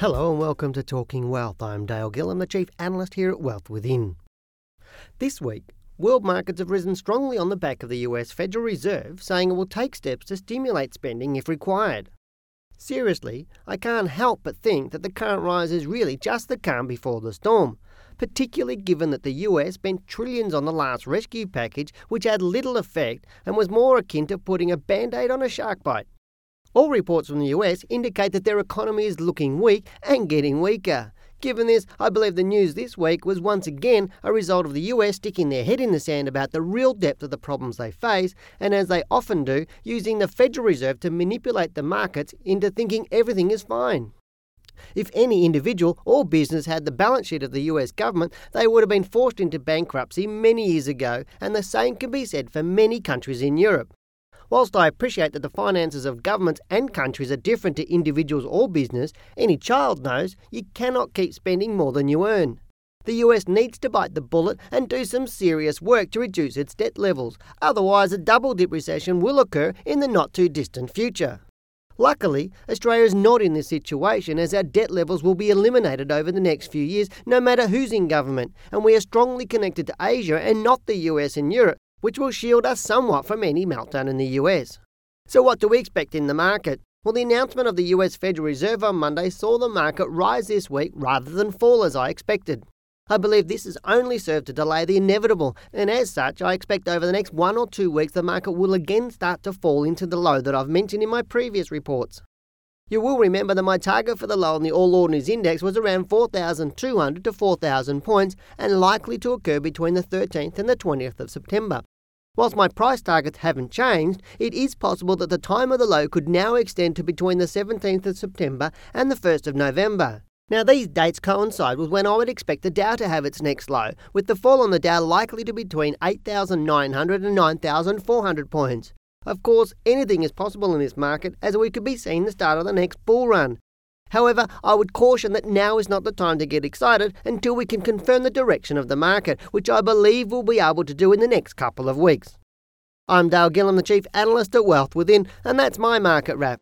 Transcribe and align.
Hello 0.00 0.30
and 0.30 0.40
welcome 0.40 0.72
to 0.72 0.82
Talking 0.82 1.28
Wealth. 1.28 1.62
I'm 1.62 1.84
Dale 1.84 2.10
Gillham, 2.10 2.38
the 2.38 2.46
Chief 2.46 2.70
Analyst 2.78 3.12
here 3.12 3.28
at 3.28 3.42
Wealth 3.42 3.68
Within. 3.68 4.16
This 5.18 5.42
week, 5.42 5.74
world 5.98 6.24
markets 6.24 6.58
have 6.58 6.70
risen 6.70 6.94
strongly 6.94 7.36
on 7.36 7.50
the 7.50 7.56
back 7.58 7.82
of 7.82 7.90
the 7.90 7.98
US 7.98 8.32
Federal 8.32 8.64
Reserve 8.64 9.22
saying 9.22 9.50
it 9.50 9.56
will 9.56 9.66
take 9.66 9.94
steps 9.94 10.24
to 10.28 10.38
stimulate 10.38 10.94
spending 10.94 11.36
if 11.36 11.50
required. 11.50 12.08
Seriously, 12.78 13.46
I 13.66 13.76
can't 13.76 14.08
help 14.08 14.40
but 14.42 14.56
think 14.56 14.92
that 14.92 15.02
the 15.02 15.12
current 15.12 15.42
rise 15.42 15.70
is 15.70 15.86
really 15.86 16.16
just 16.16 16.48
the 16.48 16.56
calm 16.56 16.86
before 16.86 17.20
the 17.20 17.34
storm, 17.34 17.78
particularly 18.16 18.76
given 18.76 19.10
that 19.10 19.22
the 19.22 19.44
US 19.50 19.74
spent 19.74 20.06
trillions 20.06 20.54
on 20.54 20.64
the 20.64 20.72
last 20.72 21.06
rescue 21.06 21.46
package, 21.46 21.92
which 22.08 22.24
had 22.24 22.40
little 22.40 22.78
effect 22.78 23.26
and 23.44 23.54
was 23.54 23.68
more 23.68 23.98
akin 23.98 24.26
to 24.28 24.38
putting 24.38 24.72
a 24.72 24.78
band 24.78 25.12
aid 25.12 25.30
on 25.30 25.42
a 25.42 25.48
shark 25.50 25.82
bite. 25.82 26.06
All 26.72 26.88
reports 26.88 27.28
from 27.28 27.40
the 27.40 27.48
US 27.48 27.84
indicate 27.88 28.30
that 28.30 28.44
their 28.44 28.60
economy 28.60 29.04
is 29.04 29.18
looking 29.18 29.58
weak 29.58 29.88
and 30.04 30.28
getting 30.28 30.60
weaker. 30.60 31.12
Given 31.40 31.66
this, 31.66 31.84
I 31.98 32.10
believe 32.10 32.36
the 32.36 32.44
news 32.44 32.74
this 32.74 32.96
week 32.96 33.24
was 33.24 33.40
once 33.40 33.66
again 33.66 34.08
a 34.22 34.32
result 34.32 34.66
of 34.66 34.74
the 34.74 34.92
US 34.92 35.16
sticking 35.16 35.48
their 35.48 35.64
head 35.64 35.80
in 35.80 35.90
the 35.90 35.98
sand 35.98 36.28
about 36.28 36.52
the 36.52 36.62
real 36.62 36.94
depth 36.94 37.24
of 37.24 37.30
the 37.30 37.38
problems 37.38 37.76
they 37.76 37.90
face, 37.90 38.36
and 38.60 38.72
as 38.72 38.86
they 38.86 39.02
often 39.10 39.42
do, 39.42 39.66
using 39.82 40.18
the 40.18 40.28
Federal 40.28 40.64
Reserve 40.64 41.00
to 41.00 41.10
manipulate 41.10 41.74
the 41.74 41.82
markets 41.82 42.34
into 42.44 42.70
thinking 42.70 43.08
everything 43.10 43.50
is 43.50 43.62
fine. 43.62 44.12
If 44.94 45.10
any 45.12 45.44
individual 45.44 45.98
or 46.04 46.24
business 46.24 46.66
had 46.66 46.84
the 46.84 46.92
balance 46.92 47.26
sheet 47.26 47.42
of 47.42 47.50
the 47.50 47.62
US 47.62 47.90
government, 47.90 48.32
they 48.52 48.68
would 48.68 48.82
have 48.82 48.88
been 48.88 49.02
forced 49.02 49.40
into 49.40 49.58
bankruptcy 49.58 50.28
many 50.28 50.70
years 50.70 50.86
ago, 50.86 51.24
and 51.40 51.56
the 51.56 51.64
same 51.64 51.96
can 51.96 52.12
be 52.12 52.24
said 52.24 52.48
for 52.48 52.62
many 52.62 53.00
countries 53.00 53.42
in 53.42 53.56
Europe. 53.56 53.92
Whilst 54.50 54.74
I 54.74 54.88
appreciate 54.88 55.32
that 55.32 55.42
the 55.42 55.48
finances 55.48 56.04
of 56.04 56.24
governments 56.24 56.60
and 56.68 56.92
countries 56.92 57.30
are 57.30 57.36
different 57.36 57.76
to 57.76 57.88
individuals 57.88 58.44
or 58.44 58.68
business, 58.68 59.12
any 59.36 59.56
child 59.56 60.02
knows 60.02 60.34
you 60.50 60.64
cannot 60.74 61.14
keep 61.14 61.32
spending 61.32 61.76
more 61.76 61.92
than 61.92 62.08
you 62.08 62.26
earn. 62.26 62.58
The 63.04 63.14
US 63.26 63.46
needs 63.46 63.78
to 63.78 63.88
bite 63.88 64.14
the 64.14 64.20
bullet 64.20 64.58
and 64.72 64.88
do 64.88 65.04
some 65.04 65.28
serious 65.28 65.80
work 65.80 66.10
to 66.10 66.20
reduce 66.20 66.56
its 66.56 66.74
debt 66.74 66.98
levels, 66.98 67.38
otherwise, 67.62 68.12
a 68.12 68.18
double 68.18 68.54
dip 68.54 68.72
recession 68.72 69.20
will 69.20 69.38
occur 69.38 69.72
in 69.86 70.00
the 70.00 70.08
not 70.08 70.32
too 70.32 70.48
distant 70.48 70.92
future. 70.92 71.38
Luckily, 71.96 72.50
Australia 72.68 73.04
is 73.04 73.14
not 73.14 73.40
in 73.42 73.52
this 73.52 73.68
situation 73.68 74.40
as 74.40 74.52
our 74.52 74.64
debt 74.64 74.90
levels 74.90 75.22
will 75.22 75.36
be 75.36 75.50
eliminated 75.50 76.10
over 76.10 76.32
the 76.32 76.40
next 76.40 76.72
few 76.72 76.82
years, 76.82 77.08
no 77.24 77.40
matter 77.40 77.68
who's 77.68 77.92
in 77.92 78.08
government, 78.08 78.52
and 78.72 78.82
we 78.82 78.96
are 78.96 79.00
strongly 79.00 79.46
connected 79.46 79.86
to 79.86 79.94
Asia 80.00 80.40
and 80.40 80.64
not 80.64 80.84
the 80.86 80.96
US 80.96 81.36
and 81.36 81.52
Europe, 81.52 81.78
which 82.00 82.18
will 82.18 82.30
shield 82.30 82.66
us 82.66 82.80
somewhat 82.80 83.26
from 83.26 83.44
any 83.44 83.64
meltdown 83.64 84.08
in 84.08 84.16
the 84.16 84.38
US. 84.40 84.78
So, 85.26 85.42
what 85.42 85.58
do 85.58 85.68
we 85.68 85.78
expect 85.78 86.14
in 86.14 86.26
the 86.26 86.34
market? 86.34 86.80
Well, 87.02 87.14
the 87.14 87.22
announcement 87.22 87.66
of 87.66 87.76
the 87.76 87.84
US 87.94 88.16
Federal 88.16 88.46
Reserve 88.46 88.84
on 88.84 88.96
Monday 88.96 89.30
saw 89.30 89.58
the 89.58 89.68
market 89.68 90.08
rise 90.08 90.48
this 90.48 90.68
week 90.68 90.92
rather 90.94 91.30
than 91.30 91.50
fall 91.50 91.82
as 91.82 91.96
I 91.96 92.10
expected. 92.10 92.64
I 93.08 93.16
believe 93.16 93.48
this 93.48 93.64
has 93.64 93.78
only 93.84 94.18
served 94.18 94.46
to 94.46 94.52
delay 94.52 94.84
the 94.84 94.96
inevitable, 94.96 95.56
and 95.72 95.90
as 95.90 96.10
such, 96.10 96.40
I 96.40 96.52
expect 96.52 96.88
over 96.88 97.04
the 97.04 97.12
next 97.12 97.32
one 97.32 97.56
or 97.56 97.66
two 97.66 97.90
weeks 97.90 98.12
the 98.12 98.22
market 98.22 98.52
will 98.52 98.74
again 98.74 99.10
start 99.10 99.42
to 99.42 99.52
fall 99.52 99.82
into 99.82 100.06
the 100.06 100.16
low 100.16 100.40
that 100.40 100.54
I've 100.54 100.68
mentioned 100.68 101.02
in 101.02 101.08
my 101.08 101.22
previous 101.22 101.70
reports. 101.70 102.22
You 102.88 103.00
will 103.00 103.18
remember 103.18 103.54
that 103.54 103.62
my 103.62 103.78
target 103.78 104.18
for 104.18 104.26
the 104.26 104.36
low 104.36 104.56
on 104.56 104.62
the 104.62 104.72
All 104.72 104.94
Ordinaries 104.94 105.28
Index 105.28 105.62
was 105.62 105.76
around 105.76 106.10
4,200 106.10 107.24
to 107.24 107.32
4,000 107.32 108.00
points 108.00 108.36
and 108.58 108.78
likely 108.78 109.16
to 109.18 109.32
occur 109.32 109.58
between 109.60 109.94
the 109.94 110.02
13th 110.02 110.58
and 110.58 110.68
the 110.68 110.76
20th 110.76 111.18
of 111.18 111.30
September. 111.30 111.82
Whilst 112.40 112.56
my 112.56 112.68
price 112.68 113.02
targets 113.02 113.40
haven't 113.40 113.70
changed, 113.70 114.22
it 114.38 114.54
is 114.54 114.74
possible 114.74 115.14
that 115.16 115.28
the 115.28 115.36
time 115.36 115.70
of 115.70 115.78
the 115.78 115.84
low 115.84 116.08
could 116.08 116.26
now 116.26 116.54
extend 116.54 116.96
to 116.96 117.04
between 117.04 117.36
the 117.36 117.44
17th 117.44 118.06
of 118.06 118.16
September 118.16 118.70
and 118.94 119.10
the 119.10 119.14
1st 119.14 119.46
of 119.46 119.54
November. 119.54 120.22
Now, 120.48 120.64
these 120.64 120.88
dates 120.88 121.20
coincide 121.20 121.76
with 121.76 121.90
when 121.90 122.06
I 122.06 122.16
would 122.16 122.30
expect 122.30 122.62
the 122.62 122.70
Dow 122.70 122.96
to 122.96 123.08
have 123.08 123.26
its 123.26 123.42
next 123.42 123.68
low, 123.68 123.90
with 124.14 124.26
the 124.26 124.34
fall 124.34 124.62
on 124.62 124.70
the 124.70 124.78
Dow 124.78 125.02
likely 125.02 125.44
to 125.44 125.52
be 125.52 125.64
between 125.64 125.96
8,900 126.02 127.22
and 127.22 127.34
9,400 127.34 128.50
points. 128.50 128.94
Of 129.26 129.42
course, 129.42 129.74
anything 129.84 130.22
is 130.22 130.32
possible 130.32 130.72
in 130.72 130.80
this 130.80 130.96
market, 130.96 131.34
as 131.42 131.58
we 131.58 131.68
could 131.68 131.84
be 131.84 131.98
seeing 131.98 132.24
the 132.24 132.32
start 132.32 132.56
of 132.56 132.64
the 132.64 132.72
next 132.72 133.04
bull 133.04 133.28
run. 133.28 133.58
However, 134.10 134.46
I 134.62 134.74
would 134.74 134.92
caution 134.92 135.32
that 135.32 135.46
now 135.46 135.78
is 135.78 135.88
not 135.88 136.04
the 136.04 136.12
time 136.12 136.38
to 136.38 136.46
get 136.46 136.64
excited 136.64 137.14
until 137.24 137.56
we 137.56 137.64
can 137.64 137.80
confirm 137.80 138.22
the 138.22 138.30
direction 138.30 138.76
of 138.76 138.88
the 138.88 138.96
market, 138.96 139.40
which 139.50 139.70
I 139.70 139.80
believe 139.80 140.30
we'll 140.30 140.42
be 140.42 140.60
able 140.60 140.84
to 140.84 140.94
do 140.94 141.12
in 141.12 141.20
the 141.20 141.28
next 141.28 141.54
couple 141.54 141.88
of 141.88 141.96
weeks. 141.96 142.38
I'm 143.08 143.28
Dale 143.28 143.50
Gillham, 143.50 143.76
the 143.76 143.82
Chief 143.82 144.06
Analyst 144.14 144.54
at 144.54 144.64
Wealth 144.64 144.94
Within, 144.94 145.26
and 145.44 145.58
that's 145.58 145.78
my 145.78 145.98
market 145.98 146.36
wrap. 146.36 146.60